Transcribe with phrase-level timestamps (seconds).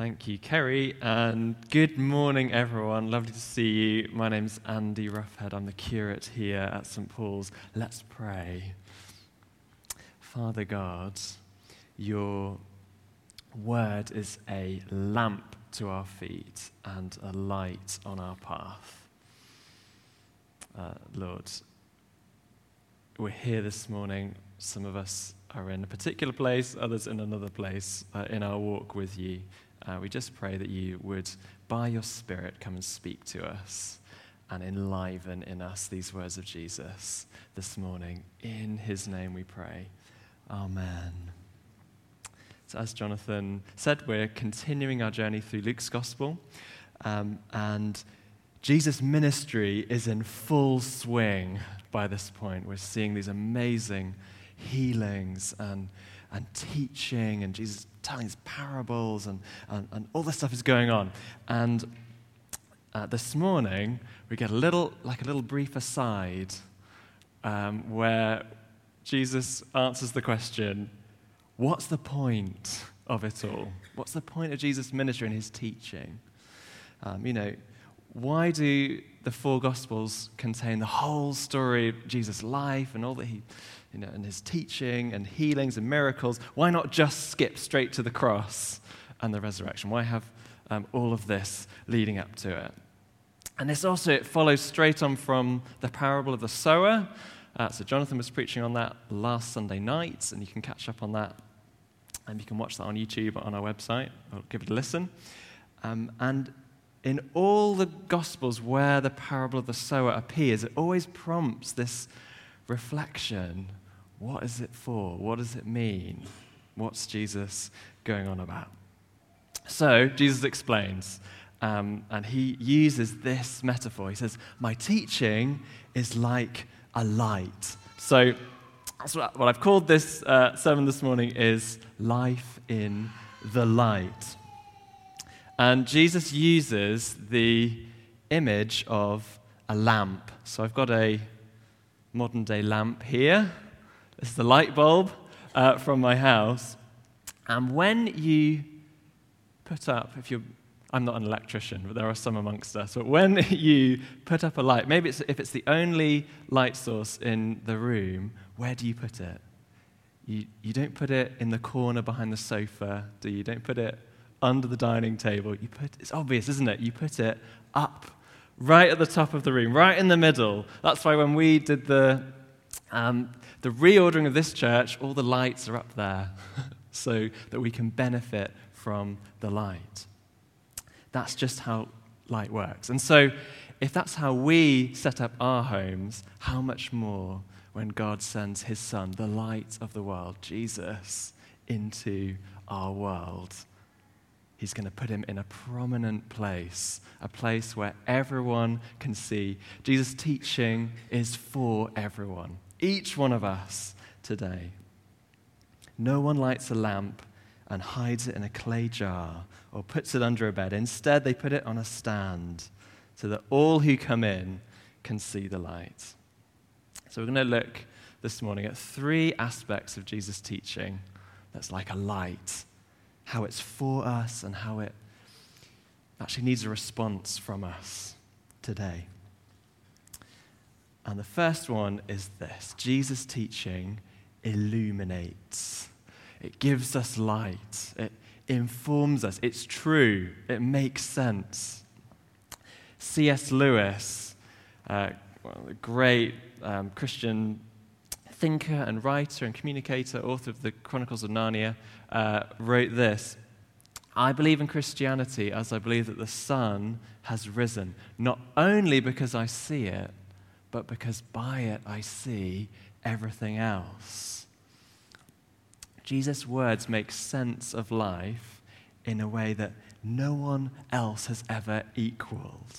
[0.00, 3.10] Thank you, Kerry, and good morning, everyone.
[3.10, 4.08] Lovely to see you.
[4.14, 5.52] My name's Andy Ruffhead.
[5.52, 7.06] I'm the curate here at St.
[7.06, 7.52] Paul's.
[7.74, 8.72] Let's pray.
[10.18, 11.20] Father God,
[11.98, 12.56] your
[13.62, 19.06] word is a lamp to our feet and a light on our path.
[20.78, 21.50] Uh, Lord,
[23.18, 24.34] we're here this morning.
[24.56, 28.58] Some of us are in a particular place, others in another place uh, in our
[28.58, 29.40] walk with you.
[29.86, 31.28] Uh, we just pray that you would,
[31.68, 33.98] by your Spirit, come and speak to us
[34.50, 38.22] and enliven in us these words of Jesus this morning.
[38.42, 39.86] In his name we pray.
[40.50, 41.12] Amen.
[42.66, 46.38] So, as Jonathan said, we're continuing our journey through Luke's Gospel.
[47.04, 48.02] Um, and
[48.62, 51.58] Jesus' ministry is in full swing
[51.90, 52.66] by this point.
[52.66, 54.14] We're seeing these amazing
[54.60, 55.88] healings and,
[56.32, 60.90] and teaching, and Jesus telling his parables, and, and, and all this stuff is going
[60.90, 61.12] on.
[61.48, 61.84] And
[62.94, 66.54] uh, this morning, we get a little, like a little brief aside
[67.44, 68.44] um, where
[69.04, 70.90] Jesus answers the question
[71.56, 73.68] what's the point of it all?
[73.94, 76.18] What's the point of Jesus' ministry and his teaching?
[77.02, 77.52] Um, you know,
[78.12, 83.26] why do the four Gospels contain the whole story of Jesus' life and all that
[83.26, 83.42] he
[83.92, 88.02] you know, and his teaching and healings and miracles, why not just skip straight to
[88.02, 88.80] the cross
[89.20, 89.90] and the resurrection?
[89.90, 90.30] Why have
[90.70, 92.72] um, all of this leading up to it?
[93.58, 97.08] And this also it follows straight on from the parable of the sower.
[97.56, 101.02] Uh, so Jonathan was preaching on that last Sunday night, and you can catch up
[101.02, 101.36] on that.
[102.26, 104.10] And you can watch that on YouTube on our website.
[104.32, 105.10] I'll give it a listen.
[105.82, 106.52] Um, and
[107.02, 112.08] in all the Gospels where the parable of the sower appears, it always prompts this
[112.68, 113.66] reflection
[114.20, 115.16] what is it for?
[115.16, 116.22] What does it mean?
[116.76, 117.72] What's Jesus
[118.04, 118.68] going on about?
[119.66, 121.20] So, Jesus explains,
[121.62, 124.10] um, and he uses this metaphor.
[124.10, 125.60] He says, My teaching
[125.94, 127.76] is like a light.
[127.96, 128.34] So,
[128.98, 133.10] that's what, what I've called this uh, sermon this morning is Life in
[133.54, 134.36] the Light.
[135.58, 137.78] And Jesus uses the
[138.28, 140.30] image of a lamp.
[140.44, 141.20] So I've got a
[142.12, 143.50] modern day lamp here.
[144.20, 145.10] This is the light bulb
[145.54, 146.76] uh, from my house.
[147.48, 148.64] And when you
[149.64, 150.42] put up, if you're,
[150.92, 154.58] I'm not an electrician, but there are some amongst us, but when you put up
[154.58, 158.86] a light, maybe it's, if it's the only light source in the room, where do
[158.86, 159.40] you put it?
[160.26, 163.38] You, you don't put it in the corner behind the sofa, do you?
[163.38, 163.98] You don't put it
[164.42, 165.54] under the dining table.
[165.54, 166.80] You put, it's obvious, isn't it?
[166.80, 167.38] You put it
[167.72, 168.06] up
[168.58, 170.66] right at the top of the room, right in the middle.
[170.82, 172.22] That's why when we did the,
[172.92, 176.30] um, the reordering of this church, all the lights are up there
[176.90, 180.06] so that we can benefit from the light.
[181.12, 181.88] That's just how
[182.28, 182.88] light works.
[182.88, 183.30] And so,
[183.80, 187.42] if that's how we set up our homes, how much more
[187.72, 191.32] when God sends his Son, the light of the world, Jesus,
[191.66, 192.36] into
[192.68, 193.54] our world?
[194.60, 199.56] He's going to put him in a prominent place, a place where everyone can see.
[199.82, 204.70] Jesus' teaching is for everyone, each one of us today.
[205.98, 207.22] No one lights a lamp
[207.68, 210.72] and hides it in a clay jar or puts it under a bed.
[210.72, 212.64] Instead, they put it on a stand
[213.14, 214.60] so that all who come in
[215.02, 216.14] can see the light.
[217.10, 217.84] So, we're going to look
[218.22, 221.00] this morning at three aspects of Jesus' teaching
[221.52, 222.64] that's like a light
[223.24, 224.92] how it's for us and how it
[226.20, 228.14] actually needs a response from us
[228.60, 229.06] today.
[231.10, 233.98] And the first one is this Jesus' teaching
[234.44, 235.88] illuminates,
[236.40, 238.12] it gives us light, it
[238.46, 241.82] informs us, it's true, it makes sense.
[242.98, 243.50] C.S.
[243.50, 244.36] Lewis,
[244.88, 245.10] uh,
[245.42, 247.58] well, a great um, Christian
[248.34, 251.74] thinker and writer and communicator, author of the Chronicles of Narnia,
[252.12, 253.36] uh, wrote this
[254.14, 259.34] I believe in Christianity as I believe that the sun has risen, not only because
[259.34, 260.12] I see it,
[260.70, 262.68] but because by it I see
[263.04, 264.46] everything else.
[266.04, 268.60] Jesus' words make sense of life
[269.04, 269.72] in a way that
[270.02, 272.76] no one else has ever equaled.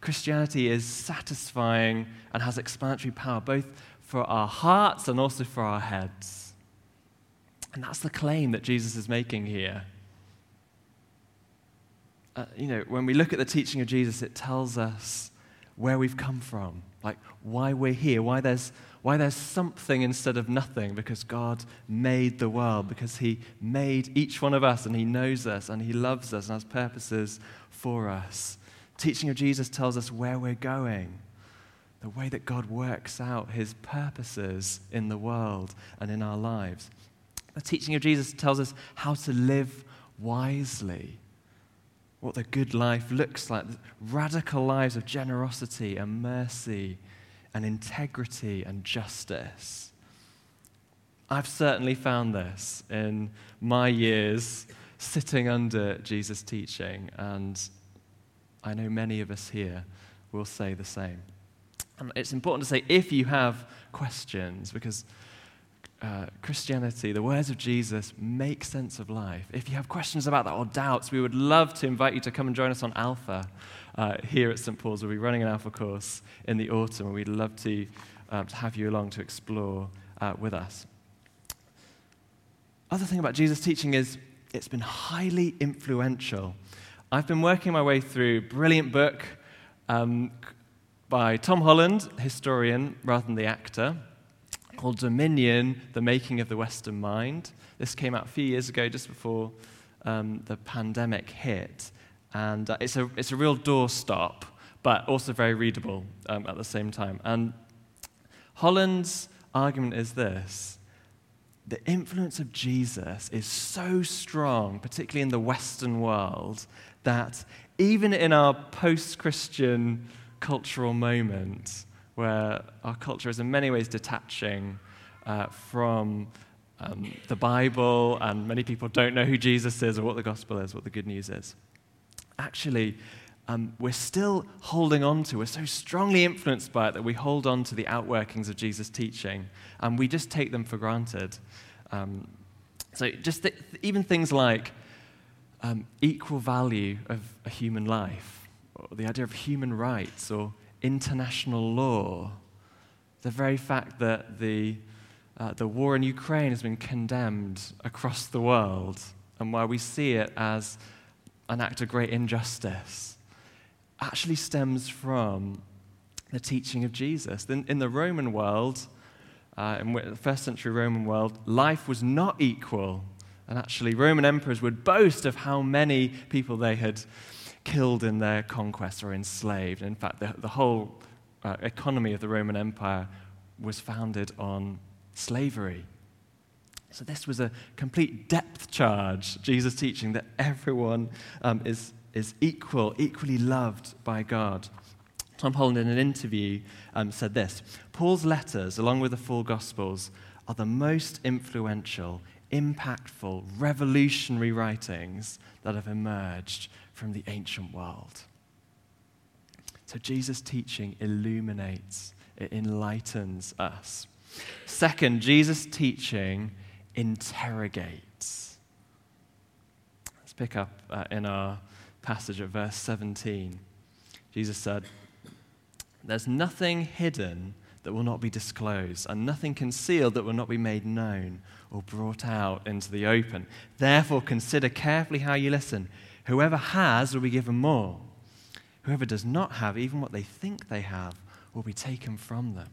[0.00, 3.66] Christianity is satisfying and has explanatory power both
[4.00, 6.54] for our hearts and also for our heads.
[7.72, 9.82] And that's the claim that Jesus is making here.
[12.36, 15.30] Uh, you know, when we look at the teaching of Jesus, it tells us
[15.76, 18.72] where we've come from, like why we're here, why there's,
[19.02, 24.40] why there's something instead of nothing, because God made the world, because He made each
[24.40, 27.40] one of us, and He knows us, and He loves us, and has purposes
[27.70, 28.58] for us.
[28.96, 31.18] Teaching of Jesus tells us where we're going,
[32.00, 36.90] the way that God works out His purposes in the world and in our lives.
[37.54, 39.84] The teaching of Jesus tells us how to live
[40.18, 41.18] wisely
[42.24, 43.66] what the good life looks like
[44.00, 46.96] radical lives of generosity and mercy
[47.52, 49.92] and integrity and justice.
[51.28, 53.30] I've certainly found this in
[53.60, 54.66] my years
[54.96, 57.60] sitting under Jesus' teaching, and
[58.62, 59.84] I know many of us here
[60.32, 61.20] will say the same.
[61.98, 65.04] And it's important to say if you have questions, because
[66.04, 69.46] uh, Christianity, the words of Jesus, make sense of life.
[69.54, 72.30] If you have questions about that or doubts, we would love to invite you to
[72.30, 73.48] come and join us on Alpha
[73.96, 74.78] uh, here at St.
[74.78, 75.02] Paul's.
[75.02, 77.86] We'll be running an Alpha course in the autumn, and we'd love to,
[78.28, 79.88] um, to have you along to explore
[80.20, 80.86] uh, with us.
[82.90, 84.18] Other thing about Jesus' teaching is
[84.52, 86.54] it's been highly influential.
[87.10, 89.24] I've been working my way through a brilliant book
[89.88, 90.32] um,
[91.08, 93.96] by Tom Holland, historian rather than the actor
[94.76, 97.50] called Dominion The Making of the Western Mind.
[97.78, 99.52] This came out a few years ago, just before
[100.04, 101.90] um, the pandemic hit.
[102.32, 104.42] And uh, it's, a, it's a real doorstop,
[104.82, 107.20] but also very readable um, at the same time.
[107.24, 107.52] And
[108.54, 110.78] Holland's argument is this
[111.66, 116.66] the influence of Jesus is so strong, particularly in the Western world,
[117.04, 117.44] that
[117.78, 120.08] even in our post Christian
[120.40, 124.78] cultural moment, where our culture is in many ways detaching
[125.26, 126.28] uh, from
[126.80, 130.58] um, the Bible, and many people don't know who Jesus is or what the gospel
[130.58, 131.54] is, what the good news is.
[132.38, 132.96] Actually,
[133.46, 137.46] um, we're still holding on to, we're so strongly influenced by it that we hold
[137.46, 139.48] on to the outworkings of Jesus' teaching,
[139.80, 141.38] and we just take them for granted.
[141.92, 142.26] Um,
[142.94, 144.72] so, just th- even things like
[145.62, 150.52] um, equal value of a human life, or the idea of human rights, or
[150.84, 152.30] international law.
[153.22, 154.76] The very fact that the,
[155.38, 159.00] uh, the war in Ukraine has been condemned across the world,
[159.40, 160.78] and why we see it as
[161.48, 163.16] an act of great injustice,
[164.00, 165.62] actually stems from
[166.30, 167.46] the teaching of Jesus.
[167.46, 168.86] In, in the Roman world,
[169.56, 173.04] uh, in the first century Roman world, life was not equal.
[173.46, 177.00] And actually, Roman emperors would boast of how many people they had
[177.64, 179.82] killed in their conquest or enslaved.
[179.82, 181.00] In fact, the, the whole
[181.42, 183.08] uh, economy of the Roman Empire
[183.58, 184.78] was founded on
[185.14, 185.84] slavery.
[186.90, 191.10] So, this was a complete depth charge, Jesus teaching that everyone
[191.42, 194.68] um, is, is equal, equally loved by God.
[195.36, 196.60] Tom Holland, in an interview,
[196.94, 197.62] um, said this
[197.92, 200.10] Paul's letters, along with the four Gospels,
[200.46, 202.20] are the most influential,
[202.52, 208.22] impactful, revolutionary writings that have emerged from the ancient world.
[209.86, 214.06] So Jesus' teaching illuminates, it enlightens us.
[214.66, 216.52] Second, Jesus' teaching
[216.94, 218.58] interrogates.
[220.20, 221.58] Let's pick up uh, in our
[222.02, 223.58] passage at verse 17.
[224.32, 224.84] Jesus said,
[226.02, 227.54] There's nothing hidden
[227.84, 231.82] that will not be disclosed, and nothing concealed that will not be made known or
[231.82, 233.46] brought out into the open.
[233.78, 235.88] Therefore, consider carefully how you listen.
[236.26, 238.00] Whoever has will be given more.
[238.82, 241.14] Whoever does not have, even what they think they have,
[241.54, 242.68] will be taken from them.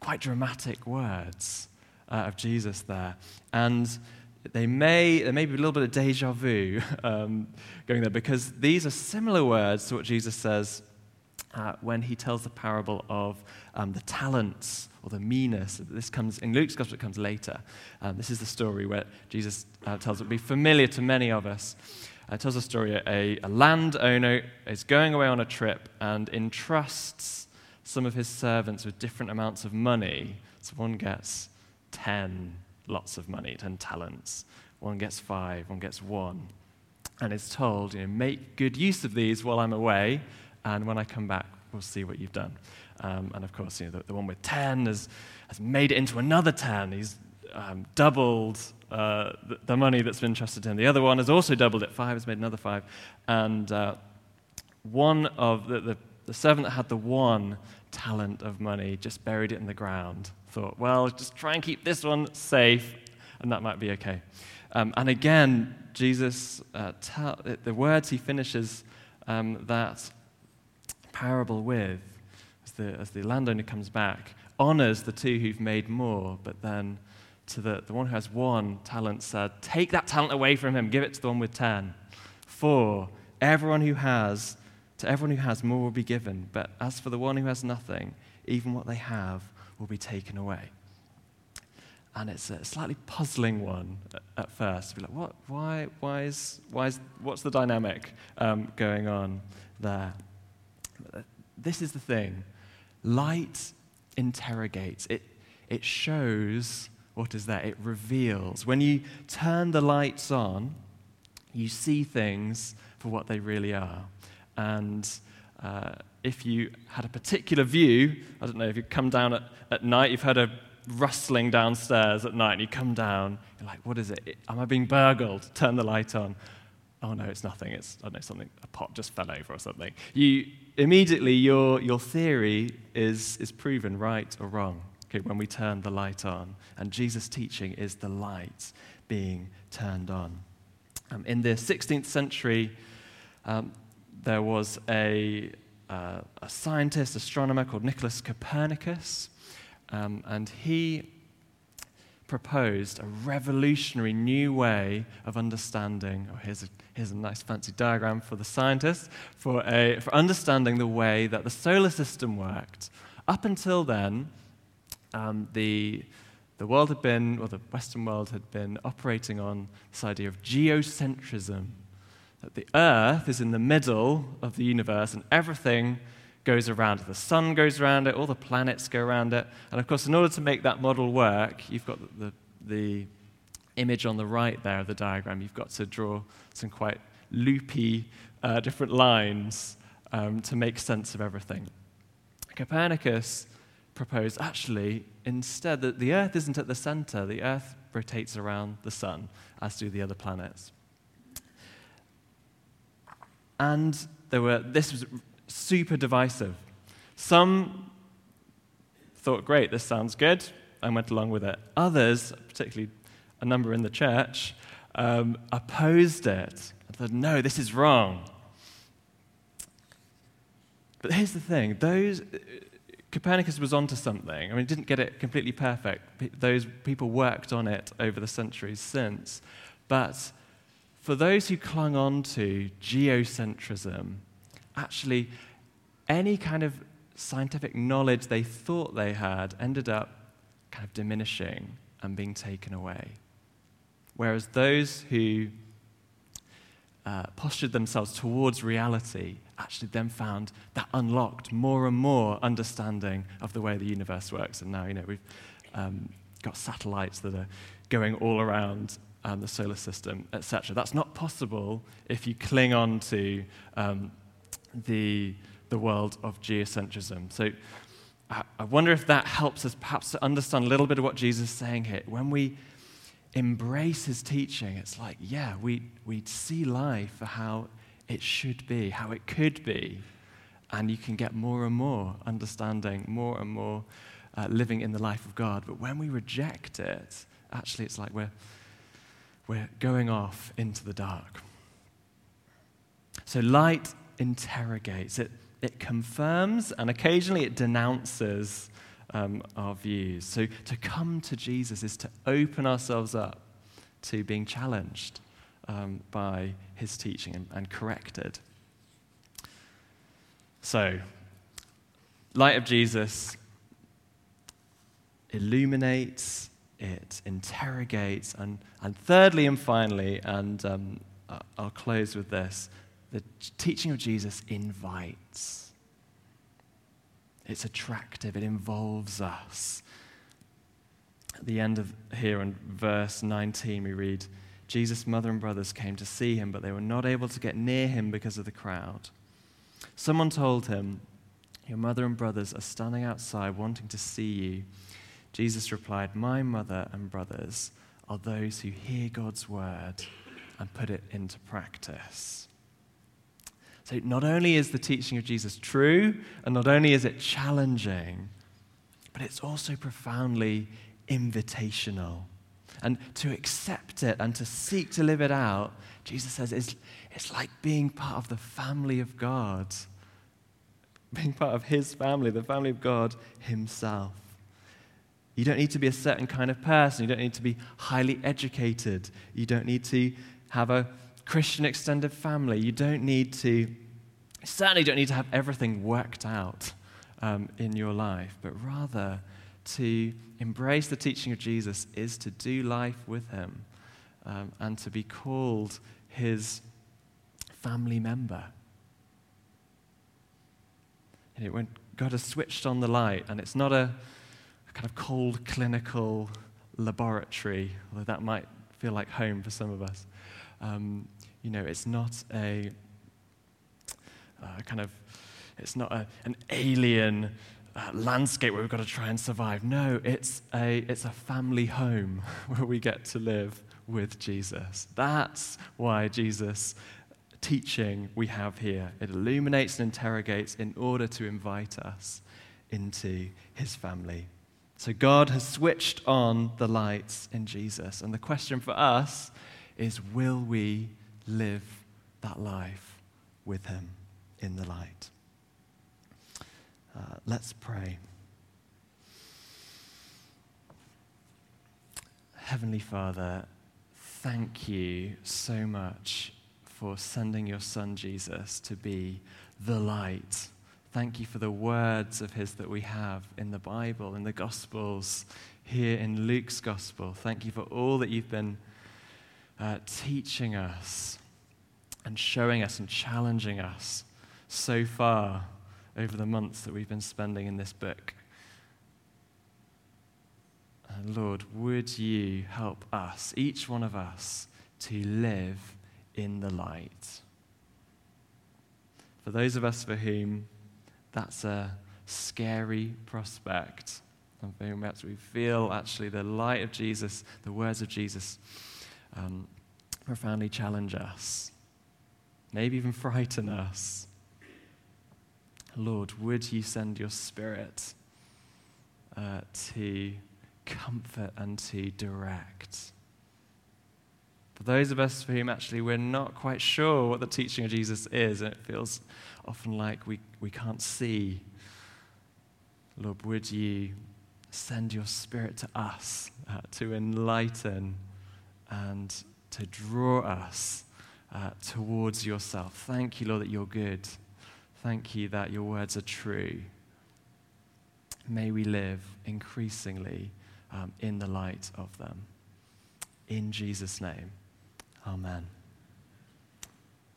[0.00, 1.68] Quite dramatic words
[2.10, 3.16] uh, of Jesus there.
[3.52, 3.88] And
[4.52, 7.48] they may, there may be a little bit of deja vu um,
[7.86, 10.82] going there because these are similar words to what Jesus says
[11.56, 13.42] uh, when he tells the parable of
[13.74, 15.80] um, the talents or the minas.
[15.90, 17.58] This comes in Luke's gospel, it comes later.
[18.02, 21.32] Um, this is the story where Jesus uh, tells it will be familiar to many
[21.32, 21.74] of us.
[22.28, 27.46] Uh, tells a story a, a landowner is going away on a trip and entrusts
[27.84, 30.36] some of his servants with different amounts of money.
[30.60, 31.48] So one gets
[31.92, 32.52] 10
[32.88, 34.44] lots of money, 10 talents.
[34.80, 36.48] One gets five, one gets one.
[37.20, 40.20] And is told, you know, make good use of these while I'm away,
[40.66, 42.56] and when I come back, we'll see what you've done.
[43.00, 45.08] Um, and of course, you know, the, the, one with 10 has,
[45.46, 46.90] has made it into another 10.
[46.90, 47.16] He's
[47.52, 48.58] um, doubled
[48.90, 50.76] uh, the, the, money that's been entrusted to him.
[50.76, 51.92] The other one has also doubled it.
[51.92, 52.82] Five has made another five.
[53.28, 53.94] And uh,
[54.82, 55.96] one of the, the,
[56.26, 57.58] the servant that had the one
[57.92, 60.30] talent of money just buried it in the ground.
[60.50, 62.96] Thought, well, just try and keep this one safe,
[63.40, 64.20] and that might be okay.
[64.72, 66.92] Um, and again, Jesus, uh,
[67.62, 68.82] the words he finishes
[69.28, 70.10] um, that
[71.16, 71.98] parable with,
[72.62, 76.98] as the, as the landowner comes back, honors the two who've made more, but then
[77.46, 80.90] to the, the one who has one talent said, Take that talent away from him,
[80.90, 81.94] give it to the one with ten.
[82.46, 83.08] For
[83.40, 84.58] everyone who has,
[84.98, 86.50] to everyone who has, more will be given.
[86.52, 88.14] But as for the one who has nothing,
[88.46, 89.42] even what they have
[89.78, 90.70] will be taken away.
[92.14, 93.98] And it's a slightly puzzling one
[94.36, 94.96] at, first.
[94.96, 95.34] Be like, what?
[95.46, 95.86] Why?
[96.00, 96.60] Why is?
[96.70, 97.00] Why is?
[97.22, 99.40] What's the dynamic um, going on
[99.80, 100.12] there?
[101.56, 102.44] This is the thing.
[103.02, 103.72] Light
[104.16, 105.06] interrogates.
[105.06, 105.22] It
[105.68, 107.60] it shows what is there.
[107.60, 108.66] It reveals.
[108.66, 110.74] When you turn the lights on,
[111.52, 114.04] you see things for what they really are.
[114.56, 115.08] And
[115.62, 119.42] uh, if you had a particular view, I don't know, if you come down at,
[119.70, 120.50] at night, you've heard a
[120.94, 124.36] rustling downstairs at night, and you come down, you're like, what is it?
[124.48, 125.48] Am I being burgled?
[125.54, 126.36] Turn the light on.
[127.02, 127.72] Oh no, it's nothing.
[127.72, 129.92] It's, I don't know, something, a pot just fell over or something.
[130.14, 135.82] You, immediately, your, your theory is, is proven right or wrong okay, when we turn
[135.82, 136.56] the light on.
[136.76, 138.72] And Jesus' teaching is the light
[139.08, 140.38] being turned on.
[141.10, 142.70] Um, in the 16th century,
[143.44, 143.72] um,
[144.24, 145.52] there was a,
[145.88, 149.30] uh, a, scientist, astronomer called Nicholas Copernicus,
[149.90, 151.08] um, and he
[152.26, 156.28] proposed a revolutionary new way of understanding.
[156.32, 160.78] Oh, here's a, here's a nice fancy diagram for the scientists for, a, for understanding
[160.78, 162.90] the way that the solar system worked.
[163.28, 164.30] Up until then,
[165.14, 166.04] um, the,
[166.58, 170.42] the world had been, or the Western world had been operating on this idea of
[170.42, 171.66] geocentrism,
[172.42, 175.98] that the Earth is in the middle of the universe and everything
[176.46, 177.08] goes around it.
[177.08, 179.46] The sun goes around it, all the planets go around it.
[179.72, 182.32] And of course, in order to make that model work, you've got the,
[182.64, 183.06] the
[183.74, 185.42] image on the right there of the diagram.
[185.42, 186.22] You've got to draw
[186.54, 186.98] some quite
[187.32, 188.04] loopy
[188.44, 189.76] uh, different lines
[190.12, 191.66] um, to make sense of everything.
[192.54, 193.48] Copernicus
[193.96, 198.90] proposed actually, instead, that the Earth isn't at the center, the Earth rotates around the
[198.92, 199.28] sun,
[199.60, 200.70] as do the other planets.
[203.58, 203.98] And
[204.30, 205.06] there were, this was
[205.56, 206.54] super divisive.
[207.16, 207.90] Some
[209.14, 210.44] thought, great, this sounds good,
[210.82, 211.58] and went along with it.
[211.76, 212.92] Others, particularly
[213.40, 214.54] a number in the church,
[214.94, 218.28] um, opposed it and said, no, this is wrong.
[221.02, 222.22] But here's the thing those,
[223.10, 224.50] Copernicus was onto something.
[224.50, 226.40] I mean, he didn't get it completely perfect.
[226.40, 229.42] Those people worked on it over the centuries since.
[229.88, 230.32] But
[231.00, 234.16] for those who clung on to geocentrism,
[234.76, 235.30] actually,
[236.08, 236.74] any kind of
[237.14, 240.10] scientific knowledge they thought they had ended up
[240.70, 243.12] kind of diminishing and being taken away.
[244.16, 245.48] Whereas those who
[247.04, 253.52] uh, postured themselves towards reality actually then found that unlocked more and more understanding of
[253.52, 254.60] the way the universe works.
[254.60, 255.20] And now, you know, we've
[255.74, 256.08] um,
[256.42, 257.46] got satellites that are
[257.88, 260.74] going all around um, the solar system, etc.
[260.74, 263.44] That's not possible if you cling on to
[263.76, 264.10] um,
[264.84, 265.34] the,
[265.68, 267.32] the world of geocentrism.
[267.32, 267.50] So
[268.30, 271.14] I, I wonder if that helps us perhaps to understand a little bit of what
[271.14, 272.02] Jesus is saying here.
[272.06, 272.56] When we
[273.34, 277.68] embrace his teaching, it's like, yeah, we, we see life for how
[278.08, 280.00] it should be, how it could be.
[280.72, 283.84] And you can get more and more understanding, more and more
[284.36, 285.64] uh, living in the life of God.
[285.66, 288.32] But when we reject it, actually, it's like we're,
[289.46, 291.42] we're going off into the dark.
[293.24, 295.30] So, light interrogates, it,
[295.62, 298.70] it confirms, and occasionally it denounces
[299.14, 300.24] um, our views.
[300.24, 303.40] So, to come to Jesus is to open ourselves up
[304.02, 305.20] to being challenged
[305.68, 308.38] um, by his teaching and, and corrected.
[310.60, 310.98] So,
[312.34, 313.36] light of Jesus
[315.30, 321.00] illuminates, it interrogates, and, and thirdly and finally, and um,
[321.58, 322.68] I'll close with this
[323.12, 323.22] the
[323.58, 325.72] teaching of Jesus invites.
[327.46, 329.82] It's attractive, it involves us.
[331.36, 334.26] At the end of here in verse 19, we read,
[334.68, 337.56] Jesus' mother and brothers came to see him, but they were not able to get
[337.56, 339.10] near him because of the crowd.
[339.94, 341.00] Someone told him,
[341.68, 344.64] Your mother and brothers are standing outside wanting to see you.
[345.32, 347.70] Jesus replied, My mother and brothers
[348.08, 350.04] are those who hear God's word
[350.58, 352.48] and put it into practice.
[353.86, 358.28] So, not only is the teaching of Jesus true, and not only is it challenging,
[359.12, 360.66] but it's also profoundly
[361.06, 362.22] invitational.
[362.82, 365.70] And to accept it and to seek to live it out,
[366.02, 366.74] Jesus says, is,
[367.12, 369.72] it's like being part of the family of God,
[371.12, 374.14] being part of his family, the family of God himself.
[375.36, 377.04] You don't need to be a certain kind of person.
[377.04, 379.10] You don't need to be highly educated.
[379.32, 380.12] You don't need to
[380.48, 380.88] have a
[381.26, 382.58] Christian extended family.
[382.58, 383.68] You don't need to,
[384.44, 386.72] certainly don't need to have everything worked out
[387.20, 389.20] um, in your life, but rather
[389.64, 393.64] to embrace the teaching of Jesus is to do life with him
[394.24, 396.62] um, and to be called his
[397.60, 398.44] family member.
[401.38, 403.90] You know, when God has switched on the light, and it's not a,
[404.68, 406.30] a kind of cold clinical
[406.76, 408.46] laboratory, although that might
[408.78, 410.06] feel like home for some of us.
[410.60, 411.08] Um,
[411.46, 412.72] you know, it's not a,
[414.42, 414.90] a kind of,
[415.58, 417.30] it's not a, an alien
[417.76, 419.62] uh, landscape where we've got to try and survive.
[419.62, 424.88] No, it's a, it's a family home where we get to live with Jesus.
[424.96, 426.74] That's why Jesus
[427.40, 428.90] teaching we have here.
[429.00, 432.22] It illuminates and interrogates in order to invite us
[432.72, 434.26] into his family.
[434.78, 438.00] So God has switched on the lights in Jesus.
[438.00, 439.30] And the question for us
[439.76, 440.88] is will we
[441.26, 441.84] live
[442.20, 442.96] that life
[443.44, 443.90] with him
[444.38, 445.10] in the light?
[446.96, 447.98] Uh, let's pray.
[452.36, 453.44] Heavenly Father,
[453.96, 456.32] thank you so much
[456.64, 459.20] for sending your son Jesus to be
[459.64, 460.48] the light.
[460.92, 464.32] Thank you for the words of his that we have in the Bible, in the
[464.32, 465.26] Gospels,
[465.64, 467.12] here in Luke's Gospel.
[467.12, 468.56] Thank you for all that you've been
[469.58, 471.18] uh, teaching us
[472.04, 474.04] and showing us and challenging us
[474.48, 475.46] so far
[475.96, 478.14] over the months that we've been spending in this book.
[480.88, 484.48] And Lord, would you help us, each one of us,
[484.80, 485.76] to live
[486.14, 487.20] in the light?
[489.24, 490.46] For those of us for whom
[491.12, 494.00] that's a scary prospect,
[494.42, 498.38] and whom we feel actually the light of Jesus, the words of Jesus,
[499.14, 499.46] um,
[500.04, 501.52] profoundly challenge us,
[502.52, 504.06] maybe even frighten us.
[505.76, 507.92] Lord, would you send your spirit
[509.16, 510.14] uh, to
[510.64, 512.92] comfort and to direct?
[514.54, 517.70] For those of us for whom actually we're not quite sure what the teaching of
[517.70, 519.00] Jesus is, and it feels
[519.44, 521.40] often like we, we can't see,
[522.96, 523.92] Lord, would you
[524.50, 527.96] send your spirit to us uh, to enlighten
[528.70, 529.14] and
[529.50, 530.84] to draw us
[531.34, 532.74] uh, towards yourself?
[532.86, 534.06] Thank you, Lord, that you're good.
[534.82, 536.60] Thank you that your words are true.
[538.28, 540.30] May we live increasingly
[540.72, 542.26] um, in the light of them.
[543.28, 544.30] In Jesus' name,
[545.06, 545.46] amen.